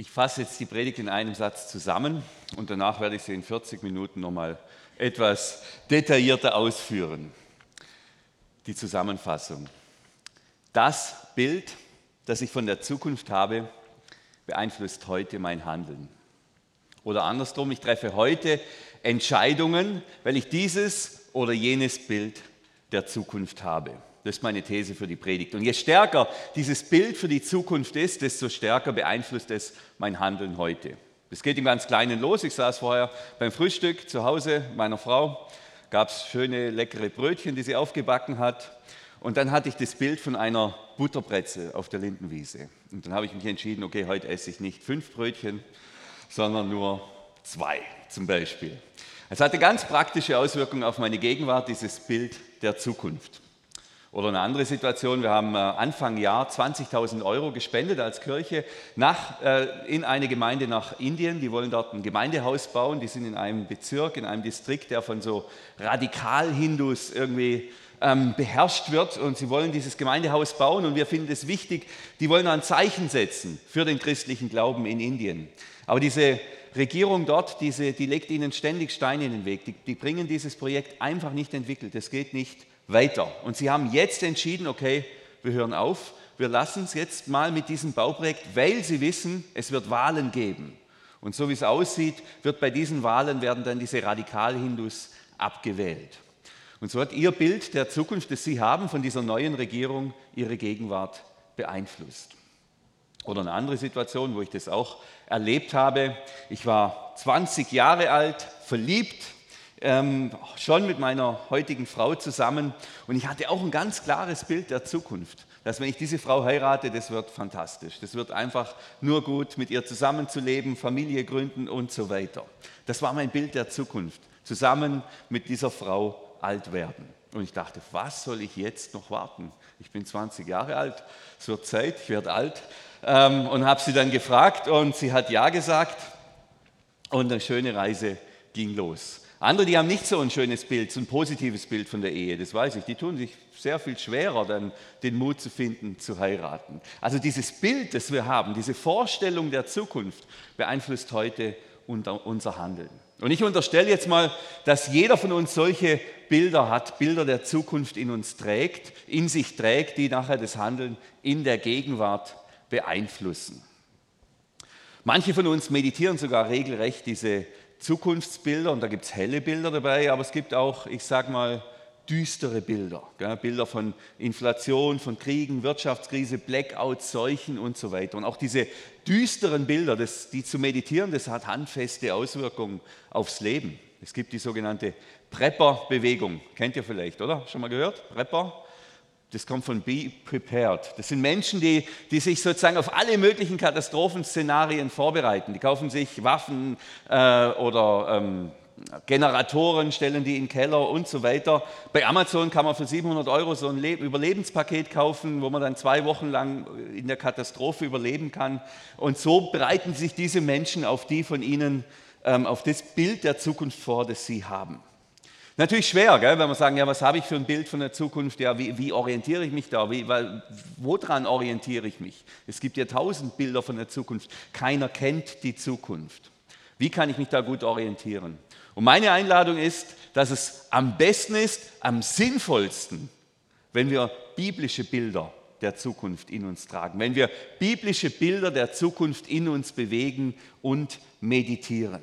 [0.00, 2.22] Ich fasse jetzt die Predigt in einem Satz zusammen
[2.56, 4.56] und danach werde ich sie in 40 Minuten nochmal
[4.96, 7.32] etwas detaillierter ausführen.
[8.68, 9.68] Die Zusammenfassung.
[10.72, 11.72] Das Bild,
[12.26, 13.68] das ich von der Zukunft habe,
[14.46, 16.06] beeinflusst heute mein Handeln.
[17.02, 18.60] Oder andersrum, ich treffe heute
[19.02, 22.40] Entscheidungen, weil ich dieses oder jenes Bild
[22.92, 24.00] der Zukunft habe.
[24.28, 25.54] Das ist meine These für die Predigt.
[25.54, 30.58] Und je stärker dieses Bild für die Zukunft ist, desto stärker beeinflusst es mein Handeln
[30.58, 30.98] heute.
[31.30, 32.44] Das geht im ganz Kleinen los.
[32.44, 35.48] Ich saß vorher beim Frühstück zu Hause meiner Frau,
[35.88, 38.78] gab es schöne, leckere Brötchen, die sie aufgebacken hat.
[39.20, 42.68] Und dann hatte ich das Bild von einer Butterbrezel auf der Lindenwiese.
[42.92, 45.64] Und dann habe ich mich entschieden, okay, heute esse ich nicht fünf Brötchen,
[46.28, 47.00] sondern nur
[47.44, 48.76] zwei zum Beispiel.
[49.30, 53.40] Es hatte ganz praktische Auswirkungen auf meine Gegenwart, dieses Bild der Zukunft.
[54.10, 58.64] Oder eine andere Situation, wir haben äh, Anfang Jahr 20.000 Euro gespendet als Kirche
[58.96, 61.40] nach, äh, in eine Gemeinde nach Indien.
[61.40, 63.00] Die wollen dort ein Gemeindehaus bauen.
[63.00, 65.44] Die sind in einem Bezirk, in einem Distrikt, der von so
[65.78, 69.18] Radikal-Hindus irgendwie ähm, beherrscht wird.
[69.18, 71.86] Und sie wollen dieses Gemeindehaus bauen und wir finden es wichtig.
[72.18, 75.48] Die wollen ein Zeichen setzen für den christlichen Glauben in Indien.
[75.86, 76.40] Aber diese
[76.74, 79.66] Regierung dort, diese, die legt ihnen ständig Steine in den Weg.
[79.66, 81.94] Die, die bringen dieses Projekt einfach nicht entwickelt.
[81.94, 83.30] Es geht nicht weiter.
[83.44, 85.04] Und sie haben jetzt entschieden, okay,
[85.42, 89.70] wir hören auf, wir lassen es jetzt mal mit diesem Bauprojekt, weil sie wissen, es
[89.70, 90.76] wird Wahlen geben.
[91.20, 96.18] Und so wie es aussieht, wird bei diesen Wahlen werden dann diese Radikal-Hindus abgewählt.
[96.80, 100.56] Und so hat ihr Bild der Zukunft, das sie haben von dieser neuen Regierung, ihre
[100.56, 101.24] Gegenwart
[101.56, 102.36] beeinflusst.
[103.24, 106.16] Oder eine andere Situation, wo ich das auch erlebt habe.
[106.48, 109.24] Ich war 20 Jahre alt, verliebt
[109.80, 112.74] ähm, schon mit meiner heutigen Frau zusammen
[113.06, 116.44] und ich hatte auch ein ganz klares Bild der Zukunft, dass wenn ich diese Frau
[116.44, 118.00] heirate, das wird fantastisch.
[118.00, 122.44] Das wird einfach nur gut, mit ihr zusammenzuleben, Familie gründen und so weiter.
[122.86, 127.06] Das war mein Bild der Zukunft, zusammen mit dieser Frau alt werden.
[127.34, 129.52] Und ich dachte, was soll ich jetzt noch warten?
[129.80, 131.04] Ich bin 20 Jahre alt,
[131.38, 132.62] es wird Zeit, ich werde alt.
[133.04, 135.98] Ähm, und habe sie dann gefragt und sie hat ja gesagt
[137.10, 138.16] und eine schöne Reise
[138.54, 139.20] ging los.
[139.40, 142.36] Andere, die haben nicht so ein schönes Bild, so ein positives Bild von der Ehe,
[142.36, 142.84] das weiß ich.
[142.84, 144.72] Die tun sich sehr viel schwerer, dann
[145.04, 146.80] den Mut zu finden, zu heiraten.
[147.00, 150.26] Also dieses Bild, das wir haben, diese Vorstellung der Zukunft
[150.56, 151.54] beeinflusst heute
[151.86, 152.90] unser Handeln.
[153.20, 154.32] Und ich unterstelle jetzt mal,
[154.64, 159.56] dass jeder von uns solche Bilder hat, Bilder der Zukunft in uns trägt, in sich
[159.56, 162.36] trägt, die nachher das Handeln in der Gegenwart
[162.70, 163.62] beeinflussen.
[165.04, 167.46] Manche von uns meditieren sogar regelrecht diese
[167.78, 171.62] Zukunftsbilder und da gibt es helle Bilder dabei, aber es gibt auch, ich sage mal,
[172.08, 173.02] düstere Bilder.
[173.18, 173.36] Gell?
[173.36, 178.16] Bilder von Inflation, von Kriegen, Wirtschaftskrise, Blackouts, Seuchen und so weiter.
[178.16, 178.66] Und auch diese
[179.06, 182.80] düsteren Bilder, das, die zu meditieren, das hat handfeste Auswirkungen
[183.10, 183.78] aufs Leben.
[184.00, 184.94] Es gibt die sogenannte
[185.30, 186.40] Prepper-Bewegung.
[186.54, 187.44] Kennt ihr vielleicht, oder?
[187.46, 188.08] Schon mal gehört?
[188.10, 188.64] Prepper?
[189.30, 190.94] Das kommt von Be Prepared.
[190.96, 195.52] Das sind Menschen, die, die sich sozusagen auf alle möglichen Katastrophenszenarien vorbereiten.
[195.52, 196.78] Die kaufen sich Waffen
[197.10, 198.50] äh, oder ähm,
[199.04, 201.62] Generatoren, stellen die in den Keller und so weiter.
[201.92, 206.06] Bei Amazon kann man für 700 Euro so ein Überlebenspaket kaufen, wo man dann zwei
[206.06, 208.62] Wochen lang in der Katastrophe überleben kann.
[208.96, 211.84] Und so bereiten sich diese Menschen auf die von ihnen,
[212.24, 214.80] ähm, auf das Bild der Zukunft vor, das sie haben.
[215.58, 217.92] Natürlich schwer, gell, wenn wir sagen, ja, was habe ich für ein Bild von der
[217.92, 218.38] Zukunft?
[218.38, 219.90] Ja, wie, wie orientiere ich mich da?
[219.90, 220.40] Wie, weil,
[220.76, 222.24] woran orientiere ich mich?
[222.46, 224.30] Es gibt ja tausend Bilder von der Zukunft.
[224.52, 226.30] Keiner kennt die Zukunft.
[226.78, 228.38] Wie kann ich mich da gut orientieren?
[228.76, 233.08] Und meine Einladung ist, dass es am besten ist, am sinnvollsten,
[233.72, 239.26] wenn wir biblische Bilder der Zukunft in uns tragen, wenn wir biblische Bilder der Zukunft
[239.26, 242.02] in uns bewegen und meditieren.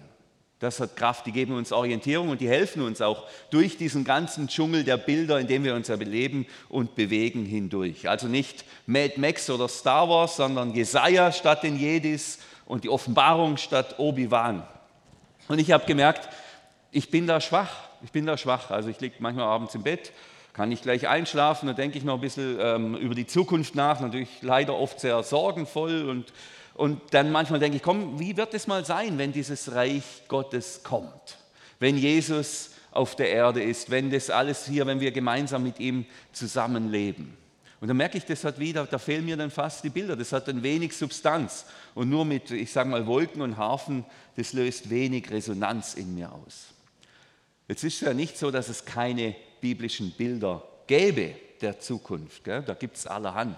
[0.66, 4.48] Das hat Kraft, die geben uns Orientierung und die helfen uns auch durch diesen ganzen
[4.48, 8.10] Dschungel der Bilder, in dem wir uns erleben und bewegen, hindurch.
[8.10, 13.58] Also nicht Mad Max oder Star Wars, sondern Jesaja statt den Jedis und die Offenbarung
[13.58, 14.64] statt Obi-Wan.
[15.48, 16.30] Und ich habe gemerkt,
[16.92, 17.70] ich bin da schwach.
[18.04, 18.72] Ich bin da schwach.
[18.72, 20.14] Also ich liege manchmal abends im Bett,
[20.54, 24.00] kann nicht gleich einschlafen, dann denke ich noch ein bisschen ähm, über die Zukunft nach,
[24.00, 26.34] natürlich leider oft sehr sorgenvoll und
[26.76, 30.84] und dann manchmal denke ich, komm, wie wird es mal sein, wenn dieses Reich Gottes
[30.84, 31.38] kommt?
[31.80, 36.06] Wenn Jesus auf der Erde ist, wenn das alles hier, wenn wir gemeinsam mit ihm
[36.32, 37.38] zusammenleben.
[37.82, 40.32] Und dann merke ich, das hat wieder, da fehlen mir dann fast die Bilder, das
[40.32, 41.66] hat dann wenig Substanz.
[41.94, 44.06] Und nur mit, ich sage mal, Wolken und Harfen,
[44.36, 46.68] das löst wenig Resonanz in mir aus.
[47.68, 52.44] Jetzt ist es ja nicht so, dass es keine biblischen Bilder gäbe der Zukunft.
[52.44, 52.64] Gell?
[52.64, 53.58] Da gibt es allerhand.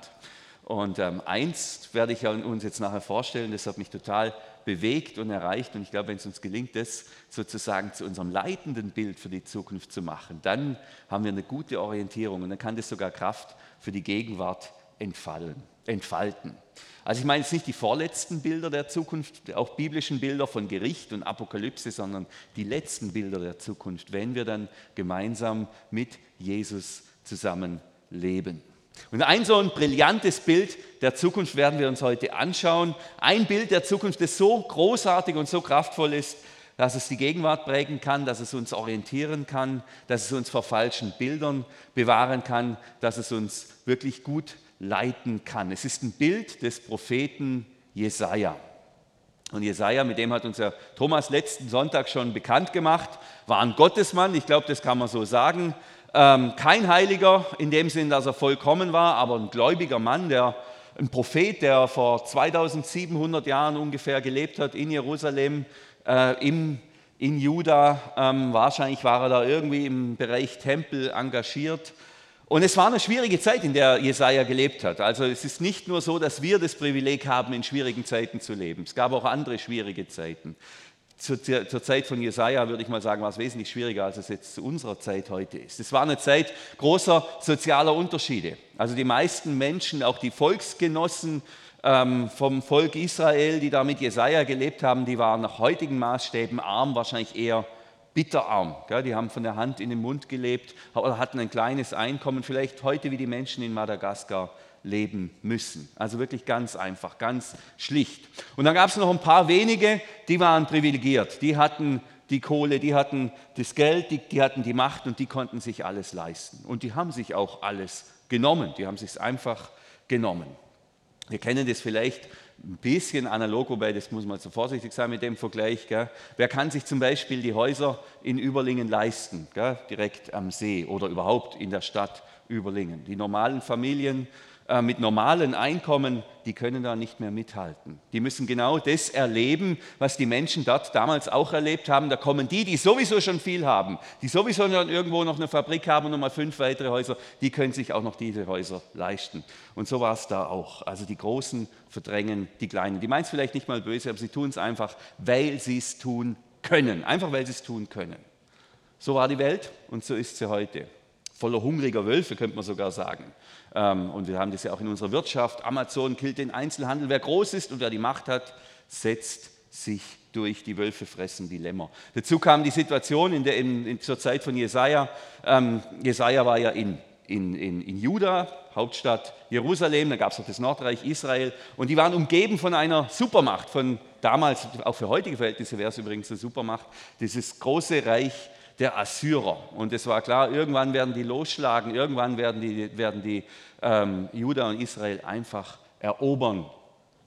[0.68, 4.34] Und ähm, eins werde ich uns jetzt nachher vorstellen, das hat mich total
[4.66, 5.74] bewegt und erreicht.
[5.76, 9.46] Und ich glaube, wenn es uns gelingt, das sozusagen zu unserem leitenden Bild für die
[9.46, 10.76] Zukunft zu machen, dann
[11.10, 15.56] haben wir eine gute Orientierung und dann kann das sogar Kraft für die Gegenwart entfallen,
[15.86, 16.58] entfalten.
[17.06, 21.14] Also ich meine jetzt nicht die vorletzten Bilder der Zukunft, auch biblischen Bilder von Gericht
[21.14, 22.26] und Apokalypse, sondern
[22.58, 27.80] die letzten Bilder der Zukunft, wenn wir dann gemeinsam mit Jesus zusammen
[28.10, 28.62] leben.
[29.12, 32.96] Und ein so ein brillantes Bild der Zukunft werden wir uns heute anschauen.
[33.20, 36.38] Ein Bild der Zukunft, das so großartig und so kraftvoll ist,
[36.78, 40.64] dass es die Gegenwart prägen kann, dass es uns orientieren kann, dass es uns vor
[40.64, 41.66] falschen Bildern
[41.96, 45.72] bewahren kann, dass es uns wirklich gut leiten kann.
[45.72, 47.66] Es ist ein Bild des Propheten
[47.96, 48.56] Jesaja.
[49.52, 53.10] Und Jesaja, mit dem hat uns ja Thomas letzten Sonntag schon bekannt gemacht,
[53.48, 55.74] war ein Gottesmann, ich glaube, das kann man so sagen.
[56.20, 60.56] Ähm, kein Heiliger in dem Sinn, dass er vollkommen war, aber ein gläubiger Mann, der,
[60.98, 65.66] ein Prophet, der vor 2700 Jahren ungefähr gelebt hat in Jerusalem,
[66.08, 66.80] äh, im,
[67.20, 68.02] in Juda.
[68.18, 71.94] Ähm, wahrscheinlich war er da irgendwie im Bereich Tempel engagiert.
[72.48, 75.00] Und es war eine schwierige Zeit, in der Jesaja gelebt hat.
[75.02, 78.56] Also es ist nicht nur so, dass wir das Privileg haben, in schwierigen Zeiten zu
[78.56, 78.84] leben.
[78.88, 80.56] Es gab auch andere schwierige Zeiten
[81.18, 84.28] zur, zur, Zeit von Jesaja, würde ich mal sagen, war es wesentlich schwieriger, als es
[84.28, 85.80] jetzt zu unserer Zeit heute ist.
[85.80, 88.58] Es war eine Zeit großer sozialer Unterschiede.
[88.78, 91.42] Also die meisten Menschen, auch die Volksgenossen
[91.84, 96.60] ähm, vom Volk Israel, die da mit Jesaja gelebt haben, die waren nach heutigen Maßstäben
[96.60, 97.66] arm, wahrscheinlich eher
[98.14, 98.76] bitterarm.
[98.88, 99.04] Gell?
[99.04, 102.84] Die haben von der Hand in den Mund gelebt oder hatten ein kleines Einkommen, vielleicht
[102.84, 104.52] heute wie die Menschen in Madagaskar
[104.88, 105.90] leben müssen.
[105.96, 108.28] Also wirklich ganz einfach, ganz schlicht.
[108.56, 111.42] Und dann gab es noch ein paar wenige, die waren privilegiert.
[111.42, 115.26] Die hatten die Kohle, die hatten das Geld, die, die hatten die Macht und die
[115.26, 116.66] konnten sich alles leisten.
[116.66, 118.74] Und die haben sich auch alles genommen.
[118.78, 119.70] Die haben sich einfach
[120.08, 120.48] genommen.
[121.30, 122.28] Wir kennen das vielleicht
[122.64, 125.88] ein bisschen analog, wobei das muss man so vorsichtig sein mit dem Vergleich.
[125.88, 126.10] Gell?
[126.38, 129.78] Wer kann sich zum Beispiel die Häuser in Überlingen leisten, gell?
[129.90, 133.04] direkt am See oder überhaupt in der Stadt Überlingen?
[133.04, 134.28] Die normalen Familien
[134.82, 138.00] mit normalen Einkommen, die können da nicht mehr mithalten.
[138.12, 142.10] Die müssen genau das erleben, was die Menschen dort damals auch erlebt haben.
[142.10, 145.88] Da kommen die, die sowieso schon viel haben, die sowieso schon irgendwo noch eine Fabrik
[145.88, 149.46] haben und nochmal fünf weitere Häuser, die können sich auch noch diese Häuser leisten.
[149.74, 150.82] Und so war es da auch.
[150.82, 153.00] Also die Großen verdrängen die Kleinen.
[153.00, 155.98] Die meinen es vielleicht nicht mal böse, aber sie tun es einfach, weil sie es
[155.98, 157.06] tun können.
[157.06, 158.18] Einfach weil sie es tun können.
[159.00, 160.88] So war die Welt und so ist sie heute.
[161.38, 163.32] Voller hungriger Wölfe, könnte man sogar sagen.
[163.76, 165.64] Ähm, und wir haben das ja auch in unserer Wirtschaft.
[165.64, 167.10] Amazon killt den Einzelhandel.
[167.10, 168.56] Wer groß ist und wer die Macht hat,
[168.88, 170.02] setzt sich
[170.32, 170.64] durch.
[170.64, 171.92] Die Wölfe fressen die Lämmer.
[172.16, 175.10] Dazu kam die Situation in der, in, in, zur Zeit von Jesaja.
[175.46, 176.98] Ähm, Jesaja war ja in,
[177.28, 181.98] in, in, in Juda, Hauptstadt Jerusalem, da gab es noch das Nordreich Israel und die
[181.98, 186.38] waren umgeben von einer Supermacht, von damals, auch für heutige Verhältnisse wäre es übrigens eine
[186.38, 186.86] Supermacht,
[187.20, 188.34] dieses große Reich
[188.80, 189.74] der Assyrer.
[189.74, 193.44] Und es war klar, irgendwann werden die losschlagen, irgendwann werden die, werden die
[193.82, 196.66] ähm, Juda und Israel einfach erobern.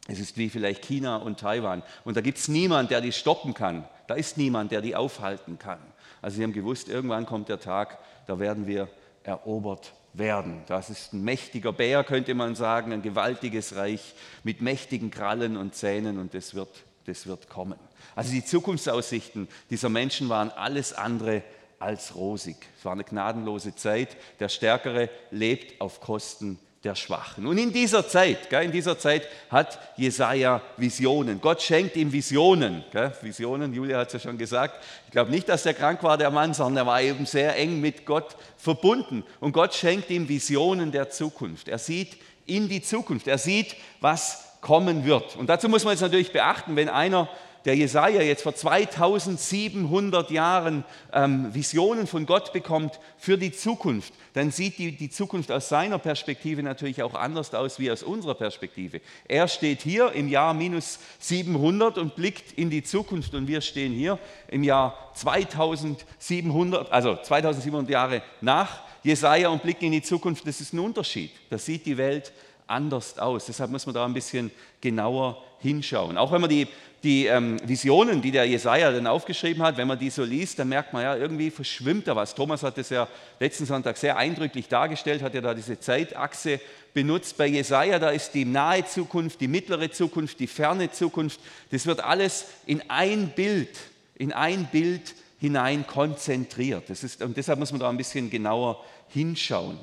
[0.06, 1.82] Es ist wie vielleicht China und Taiwan.
[2.05, 3.85] Und da gibt es niemanden, der die stoppen kann.
[4.06, 5.79] Da ist niemand, der die aufhalten kann.
[6.23, 8.88] Also sie haben gewusst, irgendwann kommt der Tag, da werden wir
[9.23, 10.62] erobert werden.
[10.67, 15.75] Das ist ein mächtiger Bär, könnte man sagen, ein gewaltiges Reich mit mächtigen Krallen und
[15.75, 17.78] Zähnen und das wird, das wird kommen.
[18.14, 21.43] Also die Zukunftsaussichten dieser Menschen waren alles andere
[21.79, 22.57] als rosig.
[22.79, 24.17] Es war eine gnadenlose Zeit.
[24.38, 27.47] Der Stärkere lebt auf Kosten der Schwachen.
[27.47, 31.40] Und in dieser Zeit, in dieser Zeit hat Jesaja Visionen.
[31.40, 32.85] Gott schenkt ihm Visionen.
[33.21, 34.83] Visionen, Julia hat es ja schon gesagt.
[35.07, 37.81] Ich glaube nicht, dass er krank war, der Mann, sondern er war eben sehr eng
[37.81, 39.25] mit Gott verbunden.
[39.40, 41.69] Und Gott schenkt ihm Visionen der Zukunft.
[41.69, 43.26] Er sieht in die Zukunft.
[43.26, 45.37] Er sieht, was kommen wird.
[45.37, 47.29] Und dazu muss man jetzt natürlich beachten, wenn einer
[47.64, 54.50] der Jesaja jetzt vor 2700 Jahren ähm, Visionen von Gott bekommt für die Zukunft, dann
[54.50, 59.00] sieht die, die Zukunft aus seiner Perspektive natürlich auch anders aus wie aus unserer Perspektive.
[59.29, 63.93] Er steht hier im Jahr minus 700 und blickt in die Zukunft und wir stehen
[63.93, 70.47] hier im Jahr 2700, also 2700 Jahre nach Jesaja und blicken in die Zukunft.
[70.47, 71.31] Das ist ein Unterschied.
[71.49, 73.47] Das sieht die Welt anders aus.
[73.47, 74.50] Deshalb muss man da ein bisschen
[74.81, 76.17] genauer hinschauen.
[76.17, 76.69] Auch wenn man die
[77.03, 80.69] die ähm, Visionen, die der Jesaja dann aufgeschrieben hat, wenn man die so liest, dann
[80.69, 82.35] merkt man ja, irgendwie verschwimmt da was.
[82.35, 83.09] Thomas hat das ja
[83.39, 86.61] letzten Sonntag sehr eindrücklich dargestellt, hat ja da diese Zeitachse
[86.93, 87.39] benutzt.
[87.39, 91.41] Bei Jesaja, da ist die nahe Zukunft, die mittlere Zukunft, die ferne Zukunft.
[91.71, 93.79] Das wird alles in ein Bild,
[94.17, 96.85] in ein Bild hinein konzentriert.
[96.89, 99.79] Das ist, und deshalb muss man da ein bisschen genauer hinschauen.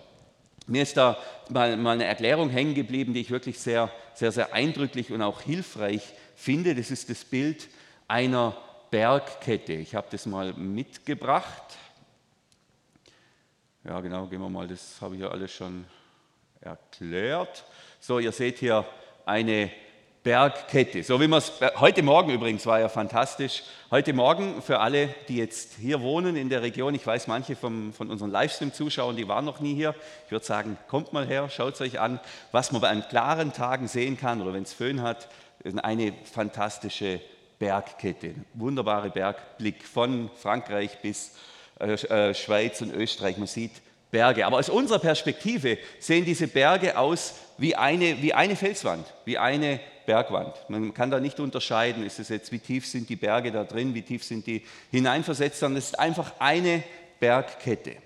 [0.67, 1.17] Mir ist da
[1.49, 5.41] mal, mal eine Erklärung hängen geblieben, die ich wirklich sehr, sehr, sehr eindrücklich und auch
[5.41, 6.75] hilfreich finde.
[6.75, 7.69] Das ist das Bild
[8.07, 8.55] einer
[8.91, 9.73] Bergkette.
[9.73, 11.77] Ich habe das mal mitgebracht.
[13.85, 15.85] Ja, genau, gehen wir mal, das habe ich ja alles schon
[16.59, 17.63] erklärt.
[18.01, 18.85] So, ihr seht hier
[19.25, 19.71] eine
[20.27, 21.03] Bergkette.
[21.03, 23.63] So wie man es heute Morgen übrigens war ja fantastisch.
[23.89, 27.93] Heute Morgen für alle, die jetzt hier wohnen in der Region, ich weiß, manche vom,
[27.93, 29.95] von unseren Livestream-Zuschauern, die waren noch nie hier.
[30.25, 32.19] Ich würde sagen, kommt mal her, schaut es euch an,
[32.51, 35.29] was man bei einem klaren Tagen sehen kann oder wenn es Föhn hat,
[35.77, 37.21] eine fantastische
[37.57, 38.35] Bergkette.
[38.53, 41.37] Wunderbare Bergblick von Frankreich bis
[41.79, 43.37] äh, äh, Schweiz und Österreich.
[43.37, 43.71] Man sieht
[44.11, 44.45] Berge.
[44.45, 49.79] Aber aus unserer Perspektive sehen diese Berge aus wie eine, wie eine Felswand, wie eine
[50.07, 50.55] Bergwand.
[50.69, 53.93] Man kann da nicht unterscheiden, ist es jetzt, wie tief sind die Berge da drin,
[53.93, 56.81] wie tief sind die hineinversetzt, sondern es ist einfach eine
[57.19, 57.97] Bergkette.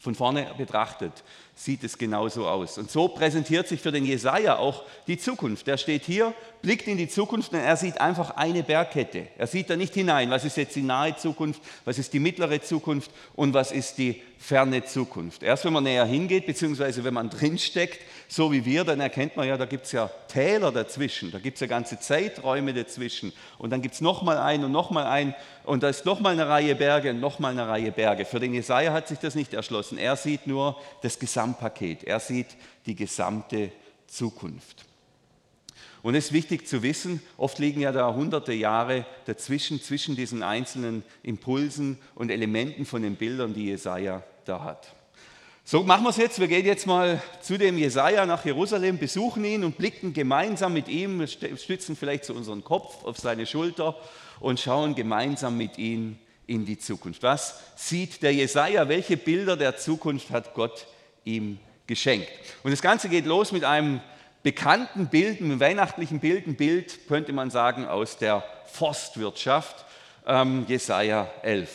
[0.00, 1.12] Von vorne betrachtet
[1.54, 2.76] sieht es genauso aus.
[2.78, 5.66] Und so präsentiert sich für den Jesaja auch die Zukunft.
[5.68, 9.28] Er steht hier, blickt in die Zukunft und er sieht einfach eine Bergkette.
[9.38, 12.60] Er sieht da nicht hinein, was ist jetzt die nahe Zukunft, was ist die mittlere
[12.60, 15.42] Zukunft und was ist die ferne Zukunft.
[15.42, 18.00] Erst wenn man näher hingeht, beziehungsweise wenn man drinsteckt,
[18.34, 21.54] so wie wir, dann erkennt man ja, da gibt es ja Täler dazwischen, da gibt
[21.54, 25.84] es ja ganze Zeiträume dazwischen und dann gibt es nochmal einen und nochmal einen und
[25.84, 28.24] da ist nochmal eine Reihe Berge und nochmal eine Reihe Berge.
[28.24, 29.98] Für den Jesaja hat sich das nicht erschlossen.
[29.98, 32.48] Er sieht nur das Gesamtpaket, er sieht
[32.86, 33.70] die gesamte
[34.08, 34.84] Zukunft.
[36.02, 40.42] Und es ist wichtig zu wissen, oft liegen ja da hunderte Jahre dazwischen, zwischen diesen
[40.42, 44.92] einzelnen Impulsen und Elementen von den Bildern, die Jesaja da hat.
[45.66, 46.38] So machen wir es jetzt.
[46.38, 50.88] Wir gehen jetzt mal zu dem Jesaja nach Jerusalem, besuchen ihn und blicken gemeinsam mit
[50.88, 53.96] ihm, stützen vielleicht so unseren Kopf auf seine Schulter
[54.40, 57.22] und schauen gemeinsam mit ihm in die Zukunft.
[57.22, 58.90] Was sieht der Jesaja?
[58.90, 60.86] Welche Bilder der Zukunft hat Gott
[61.24, 62.28] ihm geschenkt?
[62.62, 64.02] Und das Ganze geht los mit einem
[64.42, 69.86] bekannten Bild, einem weihnachtlichen Bild, ein Bild, könnte man sagen, aus der Forstwirtschaft,
[70.26, 71.70] ähm, Jesaja 11.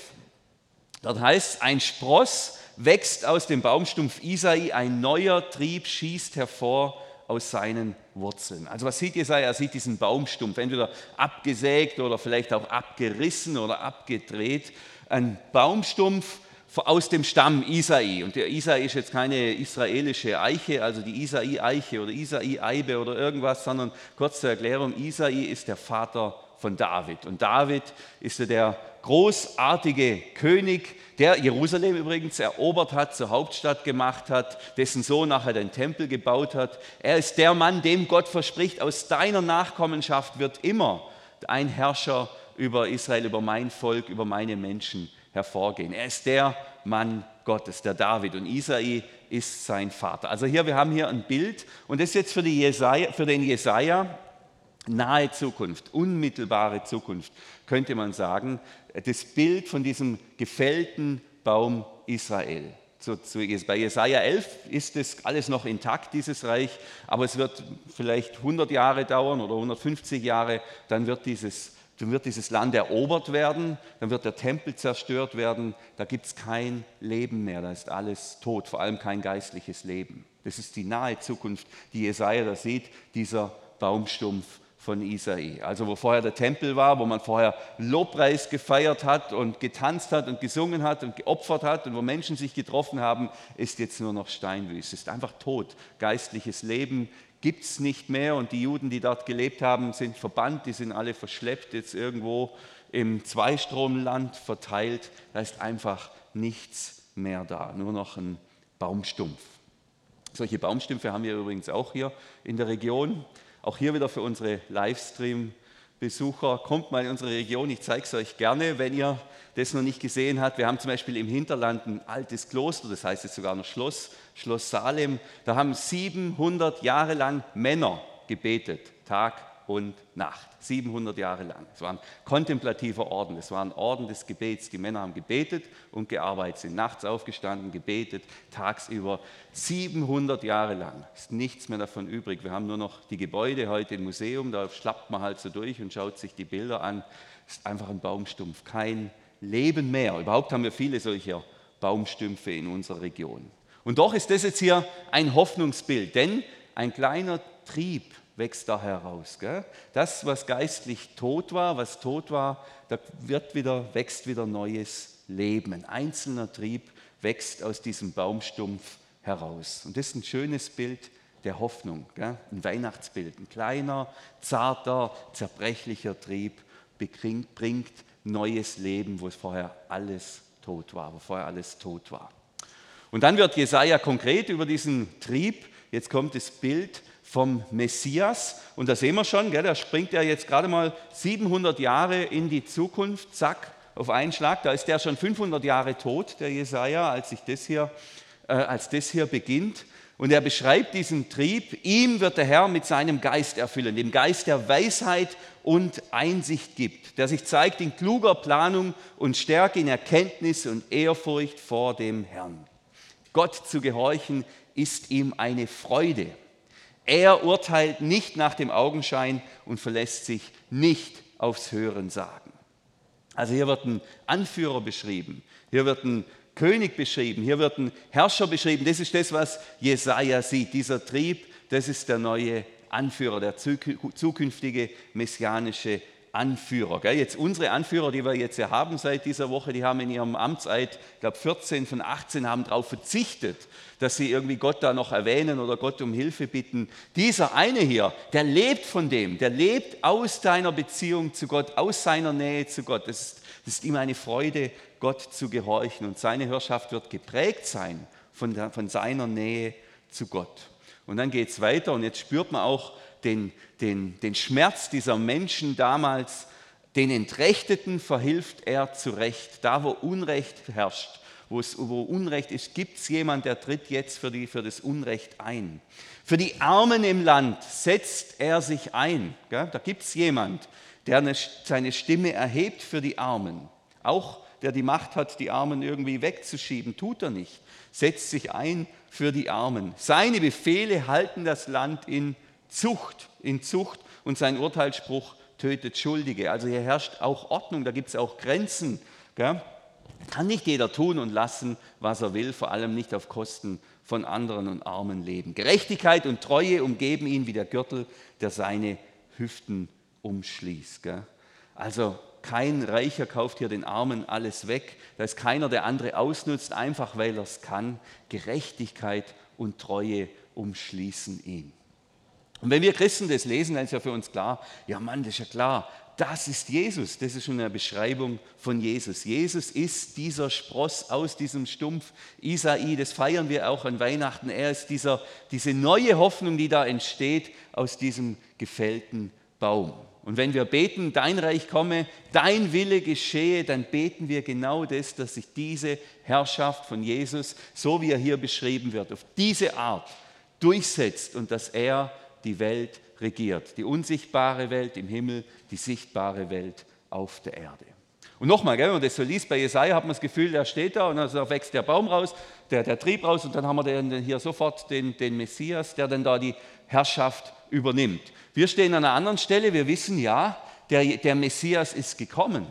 [1.01, 7.51] Dort heißt, ein Spross wächst aus dem Baumstumpf Isai, ein neuer Trieb schießt hervor aus
[7.51, 8.67] seinen Wurzeln.
[8.67, 9.47] Also was sieht Jesaja?
[9.47, 14.71] Er sieht diesen Baumstumpf, entweder abgesägt oder vielleicht auch abgerissen oder abgedreht.
[15.09, 16.39] Ein Baumstumpf
[16.75, 18.23] aus dem Stamm Isai.
[18.23, 23.63] Und der Isai ist jetzt keine israelische Eiche, also die Isai-Eiche oder Isai-Eibe oder irgendwas,
[23.63, 27.25] sondern kurz zur Erklärung, Isai ist der Vater von David.
[27.25, 27.83] Und David
[28.21, 35.29] ist der großartige König, der Jerusalem übrigens erobert hat, zur Hauptstadt gemacht hat, dessen Sohn
[35.29, 36.79] nachher den Tempel gebaut hat.
[36.99, 41.01] Er ist der Mann, dem Gott verspricht, aus deiner Nachkommenschaft wird immer
[41.47, 45.93] ein Herrscher über Israel, über mein Volk, über meine Menschen hervorgehen.
[45.93, 50.29] Er ist der Mann Gottes, der David und Isai ist sein Vater.
[50.29, 53.43] Also hier, wir haben hier ein Bild und das ist jetzt für, Jesaja, für den
[53.43, 54.17] Jesaja
[54.87, 57.31] nahe Zukunft, unmittelbare Zukunft,
[57.67, 58.59] könnte man sagen,
[58.93, 62.73] das Bild von diesem gefällten Baum Israel.
[63.01, 66.77] So, so, bei Jesaja 11 ist das alles noch intakt, dieses Reich,
[67.07, 67.63] aber es wird
[67.95, 73.31] vielleicht 100 Jahre dauern oder 150 Jahre, dann wird dieses, dann wird dieses Land erobert
[73.31, 77.87] werden, dann wird der Tempel zerstört werden, da gibt es kein Leben mehr, da ist
[77.87, 80.25] alles tot, vor allem kein geistliches Leben.
[80.43, 85.61] Das ist die nahe Zukunft, die Jesaja da sieht, dieser Baumstumpf von Isai.
[85.61, 90.29] Also wo vorher der Tempel war, wo man vorher Lobpreis gefeiert hat und getanzt hat
[90.29, 94.13] und gesungen hat und geopfert hat und wo Menschen sich getroffen haben, ist jetzt nur
[94.13, 94.95] noch Steinwüste.
[94.95, 95.75] Ist einfach tot.
[95.99, 97.09] Geistliches Leben
[97.41, 100.93] gibt es nicht mehr und die Juden, die dort gelebt haben, sind verbannt, die sind
[100.93, 102.51] alle verschleppt jetzt irgendwo
[102.93, 105.11] im Zweistromland verteilt.
[105.33, 108.37] Da ist einfach nichts mehr da, nur noch ein
[108.79, 109.41] Baumstumpf.
[110.31, 112.13] Solche Baumstümpfe haben wir übrigens auch hier
[112.45, 113.25] in der Region.
[113.61, 118.37] Auch hier wieder für unsere Livestream-Besucher, kommt mal in unsere Region, ich zeige es euch
[118.37, 119.19] gerne, wenn ihr
[119.55, 120.57] das noch nicht gesehen habt.
[120.57, 124.11] Wir haben zum Beispiel im Hinterland ein altes Kloster, das heißt jetzt sogar noch Schloss,
[124.33, 125.19] Schloss Salem.
[125.43, 131.67] Da haben 700 Jahre lang Männer gebetet, Tag und Nacht, 700 Jahre lang.
[131.75, 134.71] Es war ein kontemplativer Orden, es war ein Orden des Gebets.
[134.71, 139.19] Die Männer haben gebetet und gearbeitet, sind nachts aufgestanden, gebetet, tagsüber,
[139.51, 141.05] 700 Jahre lang.
[141.13, 142.43] Ist nichts mehr davon übrig.
[142.43, 145.79] Wir haben nur noch die Gebäude heute im Museum, da schlappt man halt so durch
[145.79, 147.03] und schaut sich die Bilder an.
[147.47, 150.17] Ist einfach ein Baumstumpf, kein Leben mehr.
[150.17, 151.43] Überhaupt haben wir viele solcher
[151.79, 153.51] Baumstümpfe in unserer Region.
[153.83, 159.37] Und doch ist das jetzt hier ein Hoffnungsbild, denn ein kleiner Trieb wächst da heraus.
[159.39, 159.63] Gell?
[159.93, 165.73] Das, was geistlich tot war, was tot war, da wird wieder, wächst wieder neues Leben.
[165.73, 166.89] Ein einzelner Trieb
[167.21, 169.83] wächst aus diesem Baumstumpf heraus.
[169.85, 171.11] Und das ist ein schönes Bild
[171.43, 172.37] der Hoffnung, gell?
[172.51, 173.37] ein Weihnachtsbild.
[173.37, 176.53] Ein kleiner, zarter, zerbrechlicher Trieb
[176.97, 177.93] bringt
[178.23, 182.31] neues Leben, wo vorher alles tot war, wo vorher alles tot war.
[183.11, 185.65] Und dann wird Jesaja konkret über diesen Trieb.
[185.91, 188.59] Jetzt kommt das Bild vom Messias.
[188.75, 192.49] Und da sehen wir schon, gell, da springt er jetzt gerade mal 700 Jahre in
[192.49, 194.63] die Zukunft, zack, auf einen Schlag.
[194.63, 197.91] Da ist der schon 500 Jahre tot, der Jesaja, als, ich das hier,
[198.47, 199.85] äh, als das hier beginnt.
[200.17, 204.47] Und er beschreibt diesen Trieb, ihm wird der Herr mit seinem Geist erfüllen, dem Geist
[204.47, 210.65] der Weisheit und Einsicht gibt, der sich zeigt in kluger Planung und Stärke in Erkenntnis
[210.65, 212.65] und Ehrfurcht vor dem Herrn.
[213.33, 216.31] Gott zu gehorchen ist ihm eine Freude.
[217.05, 222.51] Er urteilt nicht nach dem Augenschein und verlässt sich nicht aufs Hören sagen.
[223.35, 225.41] Also hier wird ein Anführer beschrieben,
[225.71, 226.25] hier wird ein
[226.55, 228.83] König beschrieben, hier wird ein Herrscher beschrieben.
[228.83, 230.73] Das ist das, was Jesaja sieht.
[230.73, 237.11] Dieser Trieb, das ist der neue Anführer, der zukünftige messianische Anführer.
[237.11, 240.35] Jetzt unsere Anführer, die wir jetzt ja haben seit dieser Woche, die haben in ihrem
[240.35, 243.57] Amtseid, ich glaube 14 von 18 haben darauf verzichtet,
[243.99, 246.89] dass sie irgendwie Gott da noch erwähnen oder Gott um Hilfe bitten.
[247.15, 252.03] Dieser eine hier, der lebt von dem, der lebt aus deiner Beziehung zu Gott, aus
[252.03, 253.07] seiner Nähe zu Gott.
[253.07, 258.05] Das ist, ist ihm eine Freude, Gott zu gehorchen und seine Herrschaft wird geprägt sein
[258.33, 259.73] von, der, von seiner Nähe
[260.09, 260.69] zu Gott.
[261.05, 265.17] Und dann geht es weiter und jetzt spürt man auch, den, den, den Schmerz dieser
[265.17, 266.47] Menschen damals,
[266.95, 269.59] den Entrechteten verhilft er zurecht.
[269.61, 274.17] Da, wo Unrecht herrscht, wo, es, wo Unrecht ist, gibt es jemanden, der tritt jetzt
[274.17, 275.81] für, die, für das Unrecht ein.
[276.23, 279.35] Für die Armen im Land setzt er sich ein.
[279.49, 280.59] Da gibt es jemanden,
[281.07, 281.33] der eine,
[281.63, 283.67] seine Stimme erhebt für die Armen.
[284.03, 287.61] Auch der die Macht hat, die Armen irgendwie wegzuschieben, tut er nicht.
[287.91, 289.93] Setzt sich ein für die Armen.
[289.97, 292.35] Seine Befehle halten das Land in
[292.69, 296.51] Zucht, in Zucht und sein Urteilsspruch tötet Schuldige.
[296.51, 298.99] Also hier herrscht auch Ordnung, da gibt es auch Grenzen.
[299.35, 299.61] Gell?
[300.31, 304.25] Kann nicht jeder tun und lassen, was er will, vor allem nicht auf Kosten von
[304.25, 305.55] anderen und Armen leben.
[305.55, 308.05] Gerechtigkeit und Treue umgeben ihn wie der Gürtel,
[308.41, 308.97] der seine
[309.37, 309.87] Hüften
[310.21, 311.03] umschließt.
[311.03, 311.23] Gell?
[311.75, 314.97] Also kein Reicher kauft hier den Armen alles weg.
[315.17, 317.99] Da ist keiner, der andere ausnutzt, einfach weil er es kann.
[318.29, 321.73] Gerechtigkeit und Treue umschließen ihn.
[322.61, 325.33] Und wenn wir Christen das lesen, dann ist ja für uns klar, ja Mann, das
[325.33, 327.17] ist ja klar, das ist Jesus.
[327.17, 329.23] Das ist schon eine Beschreibung von Jesus.
[329.23, 332.97] Jesus ist dieser Spross aus diesem Stumpf Isai.
[332.97, 334.49] Das feiern wir auch an Weihnachten.
[334.49, 339.93] Er ist dieser, diese neue Hoffnung, die da entsteht aus diesem gefällten Baum.
[340.23, 345.15] Und wenn wir beten, dein Reich komme, dein Wille geschehe, dann beten wir genau das,
[345.15, 350.09] dass sich diese Herrschaft von Jesus, so wie er hier beschrieben wird, auf diese Art
[350.59, 352.11] durchsetzt und dass er
[352.43, 353.77] die Welt regiert.
[353.77, 357.85] Die unsichtbare Welt im Himmel, die sichtbare Welt auf der Erde.
[358.39, 360.95] Und nochmal, wenn man das so liest bei Jesaja, hat man das Gefühl, der steht
[360.95, 362.33] da und dann wächst der Baum raus,
[362.71, 366.07] der, der Trieb raus und dann haben wir den, hier sofort den, den Messias, der
[366.07, 366.55] dann da die
[366.87, 368.21] Herrschaft übernimmt.
[368.53, 370.57] Wir stehen an einer anderen Stelle, wir wissen ja,
[370.89, 372.65] der, der Messias ist gekommen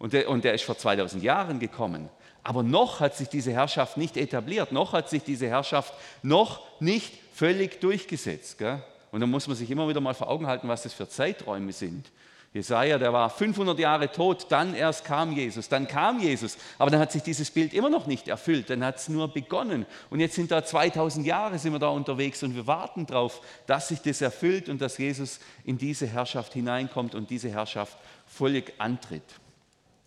[0.00, 2.08] und der, und der ist vor 2000 Jahren gekommen.
[2.42, 7.12] Aber noch hat sich diese Herrschaft nicht etabliert, noch hat sich diese Herrschaft noch nicht
[7.34, 8.58] völlig durchgesetzt.
[8.58, 8.82] Gell?
[9.12, 11.72] Und dann muss man sich immer wieder mal vor Augen halten, was das für Zeiträume
[11.72, 12.10] sind.
[12.52, 16.56] Jesaja, der war 500 Jahre tot, dann erst kam Jesus, dann kam Jesus.
[16.78, 19.86] Aber dann hat sich dieses Bild immer noch nicht erfüllt, dann hat es nur begonnen.
[20.08, 23.88] Und jetzt sind da 2000 Jahre, sind wir da unterwegs und wir warten darauf, dass
[23.88, 29.22] sich das erfüllt und dass Jesus in diese Herrschaft hineinkommt und diese Herrschaft völlig antritt.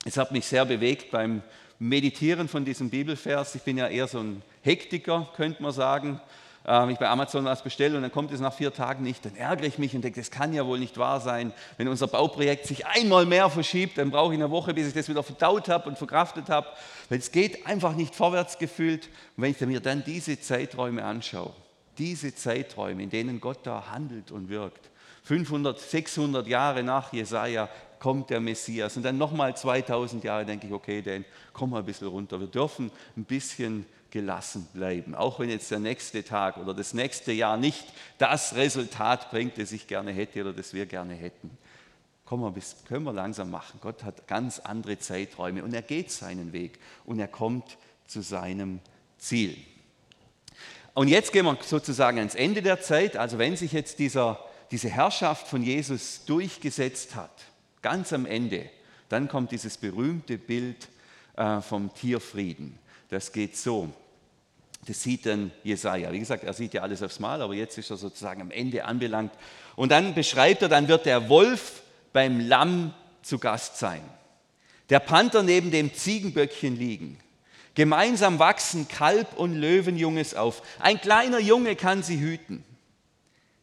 [0.05, 1.41] Es hat mich sehr bewegt beim
[1.79, 3.55] Meditieren von diesem Bibelvers.
[3.55, 6.19] Ich bin ja eher so ein Hektiker, könnte man sagen
[6.67, 9.35] äh, ich bei Amazon was bestelle und dann kommt es nach vier Tagen nicht, dann
[9.35, 11.53] ärgere ich mich und denke, das kann ja wohl nicht wahr sein.
[11.77, 15.09] Wenn unser Bauprojekt sich einmal mehr verschiebt, dann brauche ich eine Woche, bis ich das
[15.09, 16.67] wieder verdaut habe und verkraftet habe,
[17.09, 19.07] weil es geht einfach nicht vorwärts gefühlt.
[19.35, 21.53] Und wenn ich mir dann diese Zeiträume anschaue,
[21.97, 24.89] diese Zeiträume, in denen Gott da handelt und wirkt,
[25.23, 27.69] 500, 600 Jahre nach Jesaja
[28.03, 28.97] kommt der Messias.
[28.97, 32.37] Und dann nochmal 2000 Jahre denke ich, okay, dann komm mal ein bisschen runter.
[32.37, 35.15] Wir dürfen ein bisschen gelassen bleiben.
[35.15, 37.85] Auch wenn jetzt der nächste Tag oder das nächste Jahr nicht
[38.17, 41.49] das Resultat bringt, das ich gerne hätte oder das wir gerne hätten.
[42.25, 42.53] Komm mal,
[42.89, 43.79] können wir langsam machen.
[43.81, 48.81] Gott hat ganz andere Zeiträume und er geht seinen Weg und er kommt zu seinem
[49.17, 49.55] Ziel.
[50.93, 53.15] Und jetzt gehen wir sozusagen ans Ende der Zeit.
[53.15, 57.31] Also wenn sich jetzt dieser, diese Herrschaft von Jesus durchgesetzt hat,
[57.84, 58.67] ganz am Ende,
[59.10, 60.88] dann kommt dieses berühmte Bild
[61.38, 62.80] äh, vom Tierfrieden.
[63.10, 63.93] Das geht so.
[64.88, 66.12] Das sieht dann Jesaja.
[66.12, 68.84] Wie gesagt, er sieht ja alles aufs Mal, aber jetzt ist er sozusagen am Ende
[68.86, 69.32] anbelangt.
[69.76, 74.02] Und dann beschreibt er, dann wird der Wolf beim Lamm zu Gast sein.
[74.89, 77.19] Der Panther neben dem Ziegenböckchen liegen.
[77.76, 80.62] Gemeinsam wachsen Kalb und Löwenjunges auf.
[80.80, 82.63] Ein kleiner Junge kann sie hüten.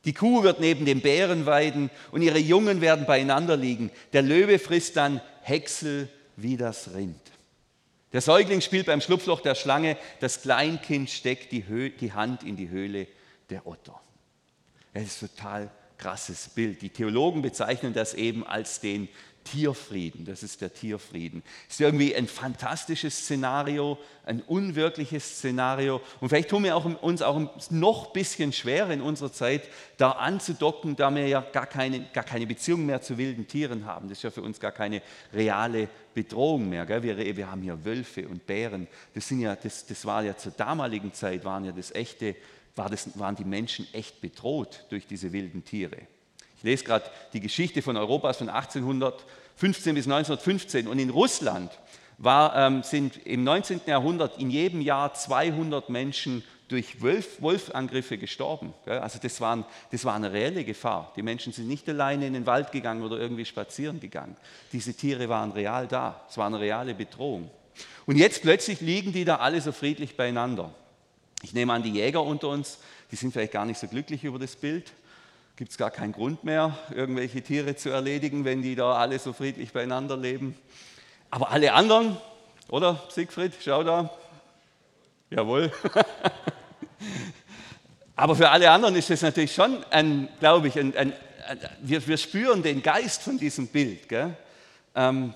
[0.05, 3.91] Die Kuh wird neben dem Bären weiden und ihre Jungen werden beieinander liegen.
[4.13, 7.21] Der Löwe frisst dann Häcksel wie das Rind.
[8.13, 12.57] Der Säugling spielt beim Schlupfloch der Schlange, das Kleinkind steckt die, Hö die Hand in
[12.57, 13.07] die Höhle
[13.51, 14.01] der Otter.
[14.95, 16.83] Das ist ein total krasses Bild.
[16.83, 19.09] Die Theologen bezeichnen das eben als den
[19.51, 21.43] Tierfrieden, das ist der Tierfrieden.
[21.69, 26.01] Ist irgendwie ein fantastisches Szenario, ein unwirkliches Szenario.
[26.21, 29.63] Und vielleicht tun wir auch, uns auch noch ein bisschen schwer in unserer Zeit,
[29.97, 34.09] da anzudocken, da wir ja gar keine, gar keine Beziehung mehr zu wilden Tieren haben.
[34.09, 35.03] Das ist ja für uns gar keine
[35.35, 36.87] reale Bedrohung mehr.
[36.87, 37.03] Gell?
[37.03, 38.87] Wir, wir haben hier Wölfe und Bären.
[39.15, 42.37] Das, sind ja, das, das war ja zur damaligen Zeit, waren ja das echte,
[42.77, 46.07] war das, waren die Menschen echt bedroht durch diese wilden Tiere.
[46.61, 51.71] Ich lese gerade die Geschichte von Europas von 1815 bis 1915 und in Russland
[52.19, 53.81] war, ähm, sind im 19.
[53.87, 58.75] Jahrhundert in jedem Jahr 200 Menschen durch Wolf, Wolfangriffe gestorben.
[58.85, 61.15] Also das, waren, das war eine reelle Gefahr.
[61.17, 64.37] Die Menschen sind nicht alleine in den Wald gegangen oder irgendwie spazieren gegangen.
[64.71, 66.27] Diese Tiere waren real da.
[66.29, 67.51] Es war eine reale Bedrohung.
[68.05, 70.75] Und jetzt plötzlich liegen die da alle so friedlich beieinander.
[71.43, 74.39] Ich nehme an, die Jäger unter uns, die sind vielleicht gar nicht so glücklich über
[74.39, 74.93] das Bild
[75.61, 79.35] gibt es gar keinen Grund mehr, irgendwelche Tiere zu erledigen, wenn die da alle so
[79.35, 80.57] friedlich beieinander leben.
[81.31, 82.17] Aber alle anderen,
[82.71, 84.11] oder Siegfried, schau da.
[85.29, 85.71] Jawohl.
[88.17, 91.13] Aber für alle anderen ist es natürlich schon ein, glaube ich, ein, ein,
[91.47, 94.09] ein, wir, wir, spüren den Geist von diesem Bild.
[94.95, 95.35] Ähm,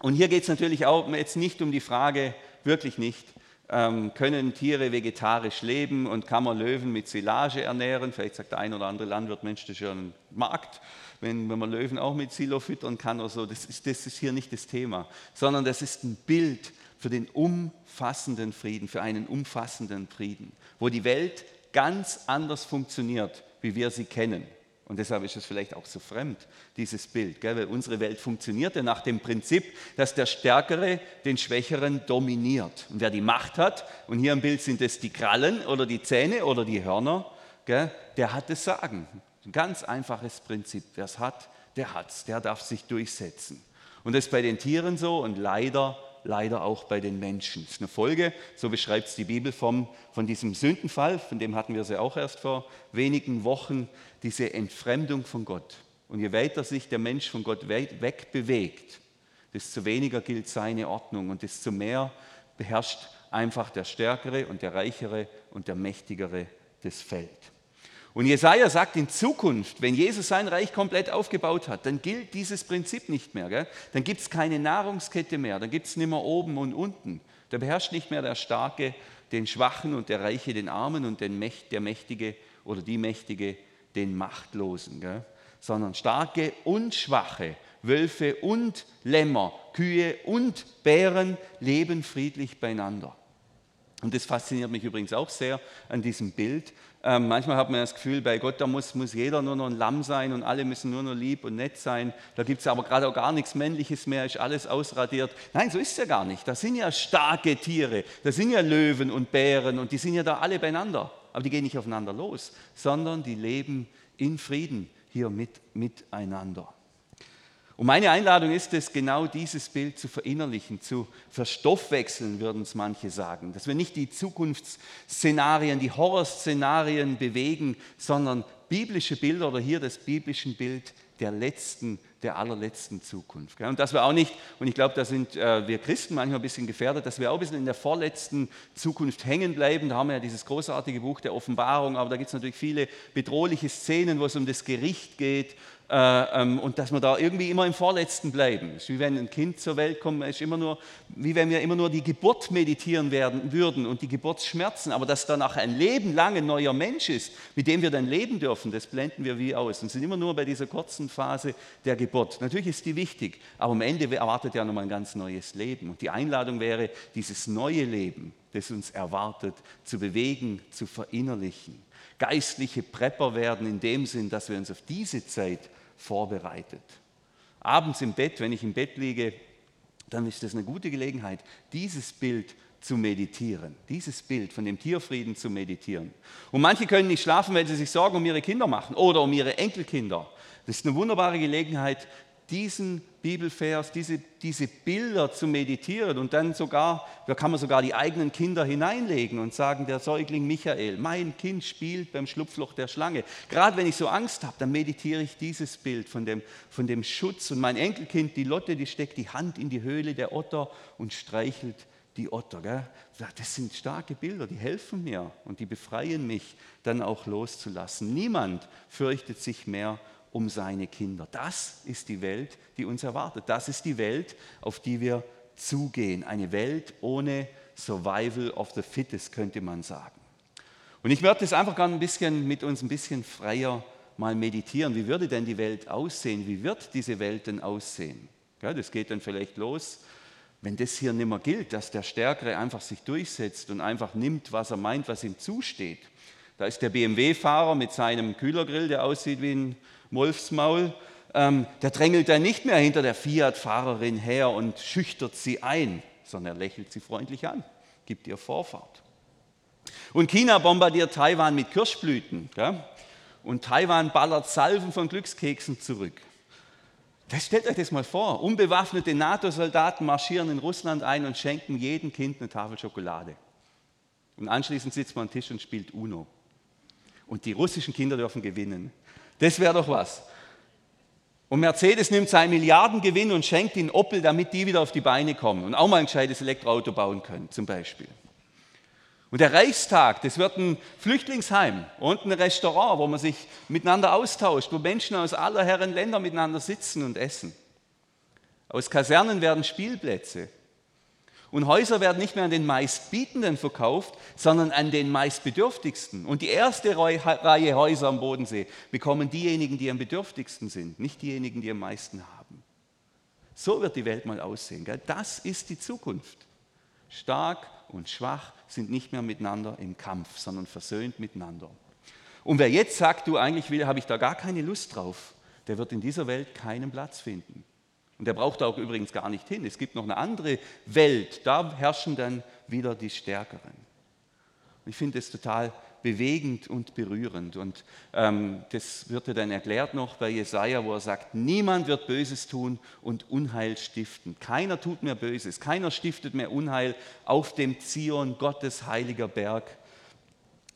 [0.00, 2.34] und hier geht es natürlich auch jetzt nicht um die Frage,
[2.64, 3.24] wirklich nicht,
[3.70, 8.12] ähm, können Tiere vegetarisch leben und kann man Löwen mit Silage ernähren?
[8.12, 10.80] Vielleicht sagt der ein oder andere Landwirt, Mensch, das ist ja ein Markt,
[11.20, 13.46] wenn, wenn man Löwen auch mit Silo füttern kann oder so.
[13.46, 17.26] Das ist, das ist hier nicht das Thema, sondern das ist ein Bild für den
[17.28, 24.04] umfassenden Frieden, für einen umfassenden Frieden, wo die Welt ganz anders funktioniert, wie wir sie
[24.04, 24.46] kennen.
[24.88, 26.48] Und deshalb ist es vielleicht auch so fremd,
[26.78, 27.56] dieses Bild, gell?
[27.56, 29.64] weil unsere Welt funktioniert ja nach dem Prinzip,
[29.96, 32.86] dass der Stärkere den Schwächeren dominiert.
[32.88, 36.02] Und wer die Macht hat, und hier im Bild sind es die Krallen oder die
[36.02, 37.30] Zähne oder die Hörner,
[37.66, 37.90] gell?
[38.16, 39.06] der hat das Sagen.
[39.44, 40.84] Ein ganz einfaches Prinzip.
[40.94, 43.62] Wer es hat, der hat es, der darf sich durchsetzen.
[44.04, 47.64] Und das ist bei den Tieren so und leider leider auch bei den Menschen.
[47.64, 51.54] Das ist eine Folge, so beschreibt es die Bibel vom, von diesem Sündenfall, von dem
[51.54, 53.88] hatten wir sie auch erst vor wenigen Wochen,
[54.22, 55.76] diese Entfremdung von Gott.
[56.08, 59.00] Und je weiter sich der Mensch von Gott wegbewegt,
[59.52, 62.12] desto weniger gilt seine Ordnung und desto mehr
[62.56, 62.98] beherrscht
[63.30, 66.46] einfach der Stärkere und der Reichere und der Mächtigere
[66.82, 67.52] das Feld.
[68.18, 72.64] Und Jesaja sagt in Zukunft, wenn Jesus sein Reich komplett aufgebaut hat, dann gilt dieses
[72.64, 73.48] Prinzip nicht mehr.
[73.48, 73.68] Gell?
[73.92, 77.20] Dann gibt es keine Nahrungskette mehr, dann gibt es nicht mehr oben und unten.
[77.50, 78.92] Da beherrscht nicht mehr der Starke
[79.30, 83.56] den Schwachen und der Reiche den Armen und der Mächtige oder die Mächtige
[83.94, 85.00] den Machtlosen.
[85.00, 85.24] Gell?
[85.60, 93.14] Sondern Starke und Schwache, Wölfe und Lämmer, Kühe und Bären leben friedlich beieinander.
[94.02, 96.72] Und das fasziniert mich übrigens auch sehr an diesem Bild,
[97.04, 99.78] ähm, manchmal hat man das Gefühl, bei Gott, da muss, muss jeder nur noch ein
[99.78, 102.12] Lamm sein und alle müssen nur noch lieb und nett sein.
[102.34, 105.30] Da gibt es aber gerade auch gar nichts Männliches mehr, ist alles ausradiert.
[105.52, 106.46] Nein, so ist es ja gar nicht.
[106.48, 110.24] Das sind ja starke Tiere, das sind ja Löwen und Bären und die sind ja
[110.24, 111.10] da alle beieinander.
[111.32, 116.74] Aber die gehen nicht aufeinander los, sondern die leben in Frieden hier mit, miteinander.
[117.78, 123.08] Und meine Einladung ist es, genau dieses Bild zu verinnerlichen, zu verstoffwechseln, würden es manche
[123.08, 123.52] sagen.
[123.52, 130.48] Dass wir nicht die Zukunftsszenarien, die Horrorszenarien bewegen, sondern biblische Bilder oder hier das biblische
[130.54, 133.60] Bild der letzten, der allerletzten Zukunft.
[133.60, 136.42] Und dass wir auch nicht, und ich glaube, da sind äh, wir Christen manchmal ein
[136.42, 139.88] bisschen gefährdet, dass wir auch ein bisschen in der vorletzten Zukunft hängen bleiben.
[139.88, 142.88] Da haben wir ja dieses großartige Buch der Offenbarung, aber da gibt es natürlich viele
[143.14, 145.54] bedrohliche Szenen, wo es um das Gericht geht
[145.90, 148.72] äh, ähm, und dass wir da irgendwie immer im Vorletzten bleiben.
[148.76, 151.48] Es ist wie wenn ein Kind zur Welt kommt, es ist immer nur, wie wenn
[151.48, 155.78] wir immer nur die Geburt meditieren werden, würden und die Geburtsschmerzen, aber dass danach ein
[155.78, 159.38] Leben lang ein neuer Mensch ist, mit dem wir dann leben dürfen, das blenden wir
[159.38, 161.54] wie aus und sind immer nur bei dieser kurzen Phase
[161.86, 162.38] der Geburt.
[162.42, 165.88] Natürlich ist die wichtig, aber am Ende erwartet ja nochmal ein ganz neues Leben.
[165.88, 171.87] Und die Einladung wäre, dieses neue Leben, das uns erwartet, zu bewegen, zu verinnerlichen
[172.18, 176.82] geistliche Prepper werden in dem Sinn, dass wir uns auf diese Zeit vorbereitet.
[177.60, 179.32] Abends im Bett, wenn ich im Bett liege,
[180.08, 181.40] dann ist das eine gute Gelegenheit,
[181.72, 183.74] dieses Bild zu meditieren.
[183.88, 186.12] Dieses Bild von dem Tierfrieden zu meditieren.
[186.52, 189.32] Und manche können nicht schlafen, wenn sie sich Sorgen um ihre Kinder machen oder um
[189.32, 190.30] ihre Enkelkinder.
[190.66, 192.06] Das ist eine wunderbare Gelegenheit,
[192.50, 197.94] diesen Bibelvers, diese, diese Bilder zu meditieren und dann sogar, da kann man sogar die
[197.94, 203.24] eigenen Kinder hineinlegen und sagen, der Säugling Michael, mein Kind spielt beim Schlupfloch der Schlange.
[203.48, 207.02] Gerade wenn ich so Angst habe, dann meditiere ich dieses Bild von dem, von dem
[207.02, 210.70] Schutz und mein Enkelkind, die Lotte, die steckt die Hand in die Höhle der Otter
[210.96, 212.60] und streichelt die Otter.
[212.60, 212.84] Gell?
[213.36, 218.12] Das sind starke Bilder, die helfen mir und die befreien mich dann auch loszulassen.
[218.12, 219.98] Niemand fürchtet sich mehr
[220.32, 221.26] um seine Kinder.
[221.30, 223.44] Das ist die Welt, die uns erwartet.
[223.46, 225.22] Das ist die Welt, auf die wir
[225.56, 226.24] zugehen.
[226.24, 230.18] Eine Welt ohne Survival of the Fittest, könnte man sagen.
[231.02, 233.84] Und ich werde das einfach gerne ein bisschen mit uns ein bisschen freier
[234.16, 234.94] mal meditieren.
[234.94, 236.46] Wie würde denn die Welt aussehen?
[236.46, 238.28] Wie wird diese Welt denn aussehen?
[238.60, 240.00] Ja, das geht dann vielleicht los,
[240.60, 244.50] wenn das hier nicht mehr gilt, dass der Stärkere einfach sich durchsetzt und einfach nimmt,
[244.50, 246.00] was er meint, was ihm zusteht.
[246.58, 249.76] Da ist der BMW-Fahrer mit seinem Kühlergrill, der aussieht wie ein
[250.10, 250.92] Wolfsmaul,
[251.34, 256.56] ähm, der drängelt dann nicht mehr hinter der Fiat-Fahrerin her und schüchtert sie ein, sondern
[256.56, 257.62] er lächelt sie freundlich an,
[258.06, 259.02] gibt ihr Vorfahrt.
[260.12, 262.50] Und China bombardiert Taiwan mit Kirschblüten.
[262.54, 262.82] Gell?
[263.44, 266.20] Und Taiwan ballert Salven von Glückskeksen zurück.
[267.28, 268.42] Das stellt euch das mal vor.
[268.42, 273.36] Unbewaffnete NATO-Soldaten marschieren in Russland ein und schenken jedem Kind eine Tafel Schokolade.
[274.36, 276.26] Und anschließend sitzt man am Tisch und spielt Uno.
[277.28, 278.90] Und die russischen Kinder dürfen gewinnen.
[279.38, 280.22] Das wäre doch was.
[281.48, 285.34] Und Mercedes nimmt seinen Milliardengewinn und schenkt ihn Opel, damit die wieder auf die Beine
[285.34, 288.08] kommen und auch mal ein gescheites Elektroauto bauen können, zum Beispiel.
[289.30, 293.36] Und der Reichstag, das wird ein Flüchtlingsheim und ein Restaurant, wo man sich
[293.68, 297.54] miteinander austauscht, wo Menschen aus aller Herren Länder miteinander sitzen und essen.
[298.68, 300.48] Aus Kasernen werden Spielplätze.
[301.50, 306.26] Und Häuser werden nicht mehr an den meistbietenden verkauft, sondern an den meistbedürftigsten.
[306.26, 311.62] Und die erste Reihe Häuser am Bodensee bekommen diejenigen, die am bedürftigsten sind, nicht diejenigen,
[311.62, 312.62] die am meisten haben.
[313.54, 314.84] So wird die Welt mal aussehen.
[314.84, 315.00] Gell?
[315.06, 316.46] Das ist die Zukunft.
[317.08, 321.70] Stark und schwach sind nicht mehr miteinander im Kampf, sondern versöhnt miteinander.
[322.44, 325.34] Und wer jetzt sagt, du eigentlich will, habe ich da gar keine Lust drauf,
[325.66, 327.64] der wird in dieser Welt keinen Platz finden.
[328.18, 329.64] Und der braucht auch übrigens gar nicht hin.
[329.64, 333.72] Es gibt noch eine andere Welt, da herrschen dann wieder die Stärkeren.
[334.84, 337.56] Und ich finde es total bewegend und berührend.
[337.56, 342.06] Und ähm, das wird ja dann erklärt noch bei Jesaja, wo er sagt: Niemand wird
[342.06, 344.36] Böses tun und Unheil stiften.
[344.40, 349.64] Keiner tut mehr Böses, keiner stiftet mehr Unheil auf dem Zion, Gottes heiliger Berg.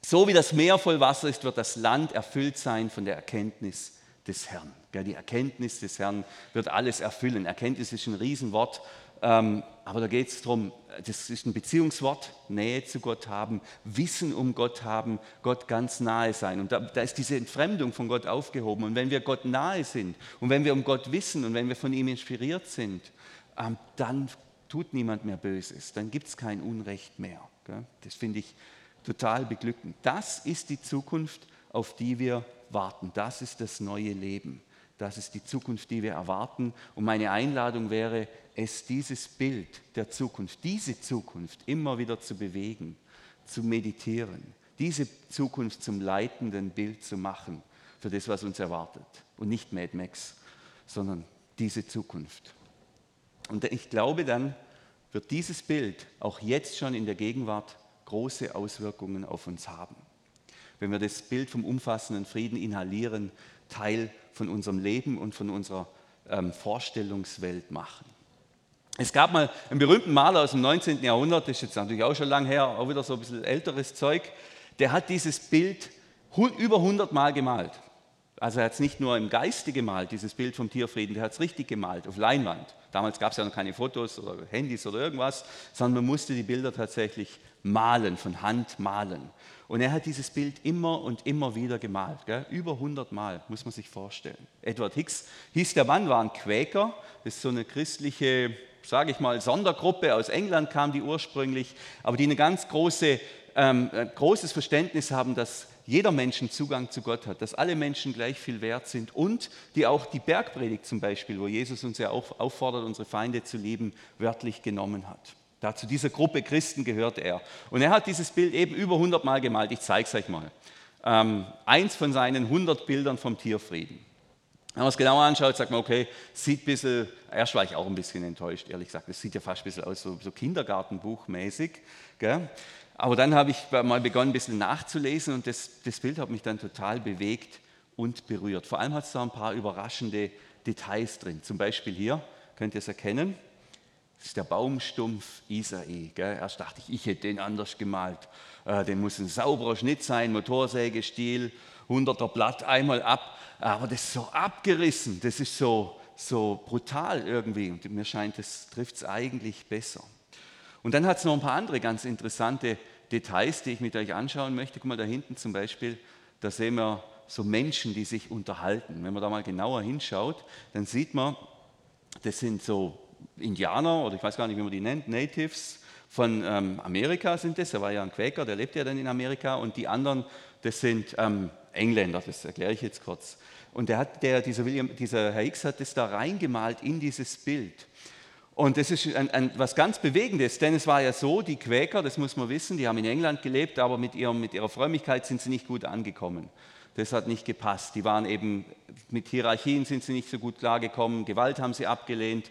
[0.05, 3.99] So wie das Meer voll Wasser ist, wird das Land erfüllt sein von der Erkenntnis
[4.27, 4.73] des Herrn.
[4.93, 7.47] Die Erkenntnis des Herrn wird alles erfüllen.
[7.47, 8.83] Erkenntnis ist ein Riesenwort,
[9.23, 10.73] ähm, aber da geht es darum,
[11.05, 16.35] das ist ein Beziehungswort, Nähe zu Gott haben, Wissen um Gott haben, Gott ganz nahe
[16.35, 16.61] sein.
[16.61, 18.85] Und da, da ist diese Entfremdung von Gott aufgehoben.
[18.85, 21.77] Und wenn wir Gott nahe sind und wenn wir um Gott wissen und wenn wir
[21.77, 23.13] von ihm inspiriert sind,
[23.57, 24.29] ähm, dann
[24.69, 27.41] tut niemand mehr Böses, dann gibt es kein Unrecht mehr.
[28.03, 28.55] Das finde ich
[29.05, 29.95] total beglückend.
[30.03, 33.13] Das ist die Zukunft, auf die wir warten.
[33.15, 34.63] Das ist das neue Leben.
[35.03, 36.73] Das ist die Zukunft, die wir erwarten.
[36.95, 42.97] Und meine Einladung wäre, es dieses Bild der Zukunft, diese Zukunft immer wieder zu bewegen,
[43.45, 47.65] zu meditieren, diese Zukunft zum leitenden Bild zu machen
[47.99, 49.03] für das, was uns erwartet.
[49.39, 50.37] Und nicht Mad Max,
[50.87, 51.25] sondern
[51.59, 52.55] diese Zukunft.
[53.49, 54.55] Und ich glaube, dann
[55.11, 59.97] wird dieses Bild auch jetzt schon in der Gegenwart große Auswirkungen auf uns haben
[60.83, 63.31] wenn wir das Bild vom umfassenden Frieden inhalieren,
[63.69, 65.87] Teil von unserem Leben und von unserer
[66.29, 68.05] ähm, Vorstellungswelt machen.
[68.99, 71.05] Es gab mal einen berühmten Maler aus dem 19.
[71.05, 73.95] Jahrhundert, das ist jetzt natürlich auch schon lang her, auch wieder so ein bisschen älteres
[73.95, 74.23] Zeug,
[74.81, 75.89] der hat dieses Bild
[76.59, 77.71] über 100 Mal gemalt.
[78.43, 81.31] Also er hat es nicht nur im Geiste gemalt, dieses Bild vom Tierfrieden, der hat
[81.31, 82.75] es richtig gemalt, auf Leinwand.
[82.91, 86.43] Damals gab es ja noch keine Fotos oder Handys oder irgendwas, sondern man musste die
[86.43, 89.31] Bilder tatsächlich malen, von Hand malen.
[89.69, 92.45] Und er hat dieses Bild immer und immer wieder gemalt, gell?
[92.51, 94.49] über 100 Mal, muss man sich vorstellen.
[94.61, 99.21] Edward Hicks hieß der Mann, war ein Quäker, das ist so eine christliche, sage ich
[99.21, 103.21] mal, Sondergruppe, aus England kam die ursprünglich, aber die ein ganz große,
[103.55, 108.39] ähm, großes Verständnis haben, dass jeder Mensch Zugang zu Gott hat, dass alle Menschen gleich
[108.39, 112.85] viel wert sind und die auch die Bergpredigt zum Beispiel, wo Jesus uns ja auffordert,
[112.85, 115.35] unsere Feinde zu lieben, wörtlich genommen hat.
[115.61, 117.41] Da zu dieser Gruppe Christen gehört er.
[117.71, 119.71] Und er hat dieses Bild eben über 100 Mal gemalt.
[119.71, 120.51] Ich zeige es euch mal.
[121.05, 123.99] Ähm, eins von seinen 100 Bildern vom Tierfrieden.
[124.75, 127.87] Wenn man es genauer anschaut, sagt man, okay, sieht ein bisschen, erst war ich auch
[127.87, 131.73] ein bisschen enttäuscht, ehrlich gesagt, das sieht ja fast ein bisschen aus, so, so Kindergartenbuchmäßig.
[132.19, 132.49] Gell?
[132.95, 136.43] Aber dann habe ich mal begonnen, ein bisschen nachzulesen und das, das Bild hat mich
[136.43, 137.61] dann total bewegt
[137.97, 138.67] und berührt.
[138.67, 140.31] Vor allem hat es da ein paar überraschende
[140.67, 141.43] Details drin.
[141.43, 142.23] Zum Beispiel hier,
[142.57, 143.37] könnt ihr es erkennen,
[144.19, 146.13] das ist der Baumstumpf Isai.
[146.15, 146.37] Gell?
[146.41, 148.21] Erst dachte ich, ich hätte den anders gemalt.
[148.65, 151.51] Äh, den muss ein sauberer Schnitt sein, Motorsägestiel,
[151.89, 153.37] 100er Blatt einmal ab.
[153.59, 157.71] Aber das ist so abgerissen, das ist so, so brutal irgendwie.
[157.71, 160.05] Und mir scheint, das trifft es eigentlich besser.
[160.83, 162.77] Und dann hat es noch ein paar andere ganz interessante
[163.11, 164.81] Details, die ich mit euch anschauen möchte.
[164.81, 165.99] Guck mal, da hinten zum Beispiel,
[166.41, 169.05] da sehen wir so Menschen, die sich unterhalten.
[169.05, 171.37] Wenn man da mal genauer hinschaut, dann sieht man,
[172.23, 172.99] das sind so
[173.37, 177.57] Indianer oder ich weiß gar nicht, wie man die nennt, Natives von ähm, Amerika sind
[177.57, 177.73] das.
[177.73, 179.55] Er war ja ein Quäker, der lebt ja dann in Amerika.
[179.55, 180.27] Und die anderen,
[180.61, 183.39] das sind ähm, Engländer, das erkläre ich jetzt kurz.
[183.73, 187.39] Und der hat, der, dieser, William, dieser Herr X hat das da reingemalt in dieses
[187.39, 187.87] Bild.
[188.55, 192.03] Und das ist ein, ein, was ganz Bewegendes, denn es war ja so, die Quäker,
[192.03, 195.25] das muss man wissen, die haben in England gelebt, aber mit, ihrem, mit ihrer Frömmigkeit
[195.25, 196.51] sind sie nicht gut angekommen.
[196.95, 197.95] Das hat nicht gepasst.
[197.95, 198.67] Die waren eben,
[199.09, 202.51] mit Hierarchien sind sie nicht so gut klargekommen, Gewalt haben sie abgelehnt.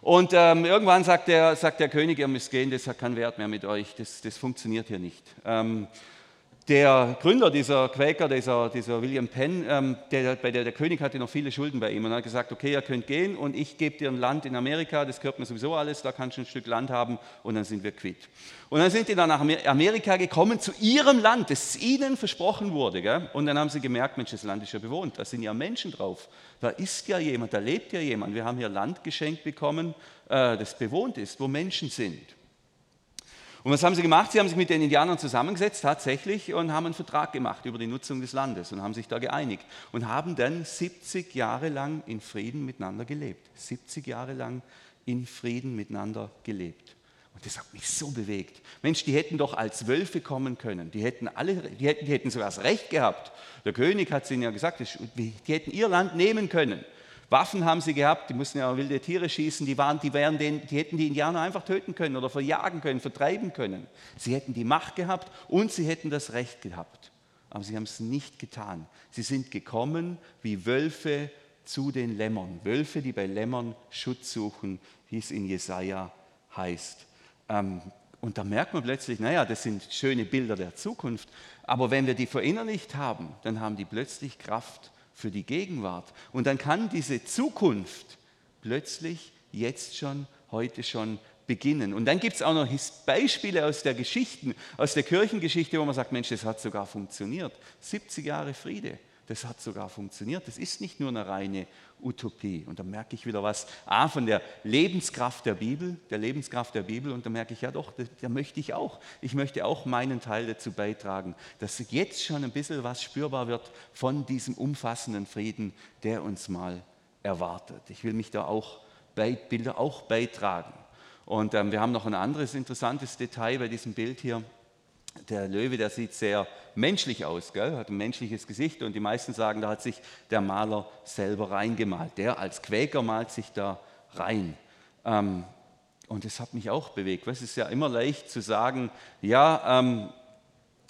[0.00, 3.36] Und ähm, irgendwann sagt der, sagt der König, ihr müsst gehen, das hat keinen Wert
[3.36, 5.24] mehr mit euch, das, das funktioniert hier nicht.
[5.44, 5.88] Ähm,
[6.68, 11.28] der Gründer dieser Quäker, dieser, dieser William Penn, ähm, der, der, der König hatte noch
[11.28, 14.08] viele Schulden bei ihm und hat gesagt, okay, ihr könnt gehen und ich gebe dir
[14.08, 16.90] ein Land in Amerika, das gehört mir sowieso alles, da kannst du ein Stück Land
[16.90, 18.28] haben und dann sind wir quitt.
[18.68, 23.02] Und dann sind die dann nach Amerika gekommen, zu ihrem Land, das ihnen versprochen wurde.
[23.02, 23.28] Gell?
[23.32, 25.90] Und dann haben sie gemerkt, Mensch, das Land ist ja bewohnt, da sind ja Menschen
[25.90, 26.28] drauf,
[26.60, 28.34] da ist ja jemand, da lebt ja jemand.
[28.34, 29.94] Wir haben hier Land geschenkt bekommen,
[30.28, 32.20] äh, das bewohnt ist, wo Menschen sind.
[33.62, 34.32] Und was haben sie gemacht?
[34.32, 37.86] Sie haben sich mit den Indianern zusammengesetzt, tatsächlich, und haben einen Vertrag gemacht über die
[37.86, 42.20] Nutzung des Landes und haben sich da geeinigt und haben dann 70 Jahre lang in
[42.20, 43.50] Frieden miteinander gelebt.
[43.54, 44.62] 70 Jahre lang
[45.04, 46.96] in Frieden miteinander gelebt.
[47.34, 48.62] Und das hat mich so bewegt.
[48.82, 50.90] Mensch, die hätten doch als Wölfe kommen können.
[50.90, 53.30] Die hätten, alle, die hätten, die hätten sogar das Recht gehabt.
[53.66, 54.82] Der König hat es ihnen ja gesagt,
[55.16, 56.82] die hätten ihr Land nehmen können.
[57.30, 60.66] Waffen haben sie gehabt, die mussten ja wilde Tiere schießen, die, waren, die, wären den,
[60.66, 63.86] die hätten die Indianer einfach töten können oder verjagen können, vertreiben können.
[64.16, 67.12] Sie hätten die Macht gehabt und sie hätten das Recht gehabt.
[67.48, 68.86] Aber sie haben es nicht getan.
[69.10, 71.30] Sie sind gekommen wie Wölfe
[71.64, 72.60] zu den Lämmern.
[72.64, 76.12] Wölfe, die bei Lämmern Schutz suchen, wie es in Jesaja
[76.56, 77.06] heißt.
[77.48, 77.80] Ähm,
[78.20, 81.28] und da merkt man plötzlich, naja, das sind schöne Bilder der Zukunft.
[81.62, 86.12] Aber wenn wir die verinnerlicht haben, dann haben die plötzlich Kraft für die Gegenwart.
[86.32, 88.18] Und dann kann diese Zukunft
[88.62, 91.94] plötzlich jetzt schon, heute schon beginnen.
[91.94, 92.68] Und dann gibt es auch noch
[93.06, 97.52] Beispiele aus der Geschichte, aus der Kirchengeschichte, wo man sagt, Mensch, das hat sogar funktioniert.
[97.80, 100.46] 70 Jahre Friede, das hat sogar funktioniert.
[100.46, 101.66] Das ist nicht nur eine reine
[102.02, 102.64] Utopie.
[102.66, 106.82] Und da merke ich wieder was, A, von der Lebenskraft der Bibel, der Lebenskraft der
[106.82, 107.12] Bibel.
[107.12, 109.00] Und da merke ich, ja doch, da möchte ich auch.
[109.20, 113.70] Ich möchte auch meinen Teil dazu beitragen, dass jetzt schon ein bisschen was spürbar wird
[113.92, 116.82] von diesem umfassenden Frieden, der uns mal
[117.22, 117.82] erwartet.
[117.88, 118.80] Ich will mich da auch,
[119.14, 120.72] bei, Bilder auch beitragen.
[121.26, 124.42] Und ähm, wir haben noch ein anderes interessantes Detail bei diesem Bild hier
[125.28, 127.76] der Löwe, der sieht sehr menschlich aus, gell?
[127.76, 132.16] hat ein menschliches Gesicht und die meisten sagen, da hat sich der Maler selber reingemalt.
[132.16, 133.80] Der als Quäker malt sich da
[134.14, 134.56] rein.
[135.04, 135.44] Ähm,
[136.08, 137.26] und das hat mich auch bewegt.
[137.26, 138.90] Es ist ja immer leicht zu sagen,
[139.22, 140.08] ja, ähm,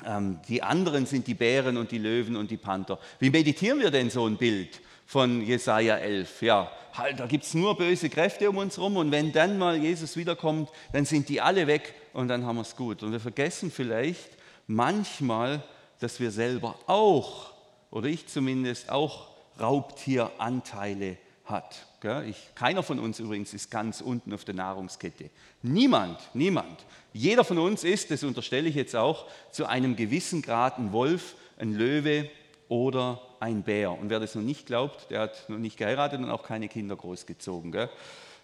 [0.06, 2.98] ähm, die anderen sind die Bären und die Löwen und die Panther.
[3.18, 6.40] Wie meditieren wir denn so ein Bild von Jesaja 11?
[6.42, 9.76] Ja, halt, da gibt es nur böse Kräfte um uns herum und wenn dann mal
[9.76, 13.02] Jesus wiederkommt, dann sind die alle weg und dann haben wir es gut.
[13.02, 14.30] Und wir vergessen vielleicht
[14.68, 15.64] manchmal,
[15.98, 17.52] dass wir selber auch,
[17.90, 19.26] oder ich zumindest, auch
[19.58, 21.86] Raubtieranteile hat.
[22.28, 25.30] Ich, keiner von uns übrigens ist ganz unten auf der Nahrungskette.
[25.62, 26.86] Niemand, niemand.
[27.12, 31.34] Jeder von uns ist, das unterstelle ich jetzt auch, zu einem gewissen Grad ein Wolf,
[31.58, 32.30] ein Löwe
[32.70, 33.90] oder ein Bär.
[33.90, 36.96] Und wer das noch nicht glaubt, der hat noch nicht geheiratet und auch keine Kinder
[36.96, 37.72] großgezogen.
[37.72, 37.90] Gell?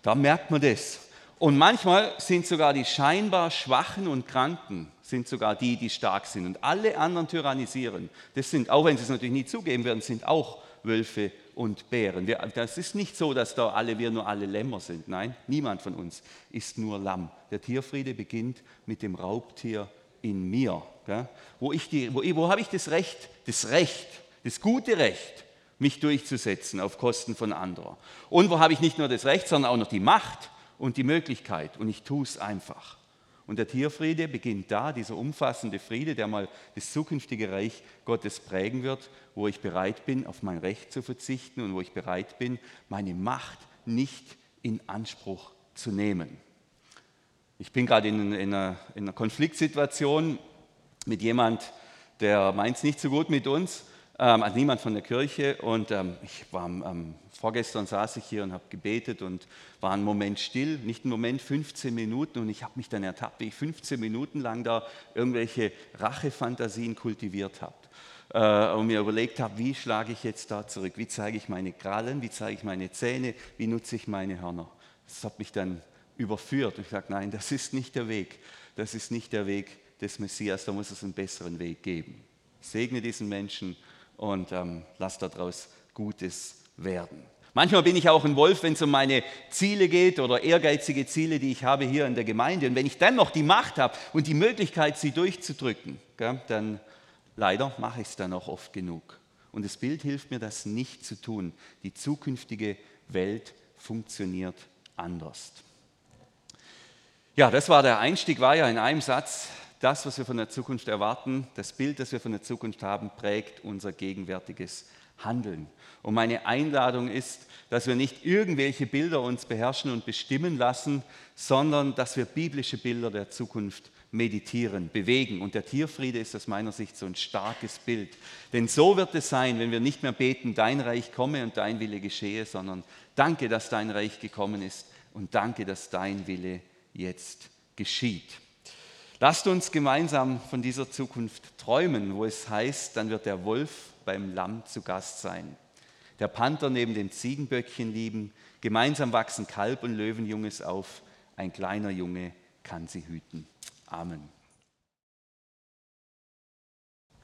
[0.03, 1.09] Da merkt man das.
[1.39, 6.45] Und manchmal sind sogar die scheinbar Schwachen und Kranken, sind sogar die, die stark sind.
[6.47, 8.11] Und alle anderen tyrannisieren.
[8.35, 12.27] Das sind, auch wenn sie es natürlich nie zugeben werden, sind auch Wölfe und Bären.
[12.55, 15.07] Das ist nicht so, dass da alle wir nur alle Lämmer sind.
[15.09, 17.31] Nein, niemand von uns ist nur Lamm.
[17.51, 19.89] Der Tierfriede beginnt mit dem Raubtier
[20.23, 20.83] in mir.
[21.61, 24.09] Wo, ich die, wo, wo habe ich das Recht, das Recht,
[24.47, 25.45] das gute Recht,
[25.79, 27.97] mich durchzusetzen auf Kosten von anderen?
[28.31, 31.05] Und wo habe ich nicht nur das Recht, sondern auch noch die Macht, und die
[31.05, 32.99] Möglichkeit und ich tue es einfach.
[33.47, 38.83] Und der Tierfriede beginnt da, dieser umfassende Friede, der mal das zukünftige Reich Gottes prägen
[38.83, 42.59] wird, wo ich bereit bin, auf mein Recht zu verzichten und wo ich bereit bin,
[42.89, 46.39] meine Macht nicht in Anspruch zu nehmen.
[47.59, 50.39] Ich bin gerade in, in, einer, in einer Konfliktsituation
[51.07, 51.73] mit jemand,
[52.19, 53.85] der meint es nicht so gut mit uns,
[54.19, 55.57] ähm, also niemand von der Kirche.
[55.63, 59.47] Und ähm, ich war ähm, vorgestern saß ich hier und habe gebetet und
[59.81, 62.39] war einen Moment still, nicht einen Moment, 15 Minuten.
[62.39, 67.61] Und ich habe mich dann ertappt, wie ich 15 Minuten lang da irgendwelche Rachefantasien kultiviert
[67.63, 67.75] habe.
[68.33, 70.95] Äh, und mir überlegt habe, wie schlage ich jetzt da zurück?
[70.97, 72.23] Wie zeige ich meine Krallen?
[72.23, 73.35] Wie zeige ich meine Zähne?
[73.59, 74.71] Wie nutze ich meine Hörner?
[75.07, 75.83] Das hat mich dann
[76.17, 76.79] überführt.
[76.79, 78.39] Ich sage, nein, das ist nicht der Weg.
[78.75, 80.65] Das ist nicht der Weg des Messias.
[80.65, 82.25] Da muss es einen besseren Weg geben.
[82.61, 83.77] segne diesen Menschen
[84.17, 87.23] und ähm, lass daraus Gutes werden.
[87.55, 91.39] Manchmal bin ich auch ein Wolf, wenn es um meine Ziele geht oder ehrgeizige Ziele,
[91.39, 92.67] die ich habe hier in der Gemeinde.
[92.67, 96.81] Und wenn ich dann noch die Macht habe und die Möglichkeit, sie durchzudrücken, gell, dann
[97.35, 99.19] leider mache ich es dann auch oft genug.
[99.53, 101.55] Und das Bild hilft mir, das nicht zu tun.
[101.83, 102.77] Die zukünftige
[103.09, 104.57] Welt funktioniert
[104.97, 105.53] anders.
[107.37, 109.49] Ja, das war der Einstieg, war ja in einem Satz,
[109.81, 113.11] das, was wir von der Zukunft erwarten, das Bild, das wir von der Zukunft haben,
[113.17, 114.87] prägt unser gegenwärtiges
[115.19, 115.67] Handeln.
[116.03, 121.03] Und meine Einladung ist, dass wir nicht irgendwelche Bilder uns beherrschen und bestimmen lassen,
[121.35, 125.43] sondern dass wir biblische Bilder der Zukunft meditieren, bewegen.
[125.43, 128.17] Und der Tierfriede ist aus meiner Sicht so ein starkes Bild.
[128.53, 131.81] Denn so wird es sein, wenn wir nicht mehr beten, dein Reich komme und dein
[131.81, 136.61] Wille geschehe, sondern danke, dass dein Reich gekommen ist und danke, dass dein Wille
[136.95, 138.39] jetzt geschieht.
[139.19, 144.35] Lasst uns gemeinsam von dieser Zukunft träumen, wo es heißt, dann wird der Wolf beim
[144.35, 145.57] Lamm zu Gast sein,
[146.19, 151.03] der Panther neben dem Ziegenböckchen lieben, gemeinsam wachsen Kalb und Löwenjunges auf,
[151.35, 153.47] ein kleiner Junge kann sie hüten.
[153.87, 154.36] Amen.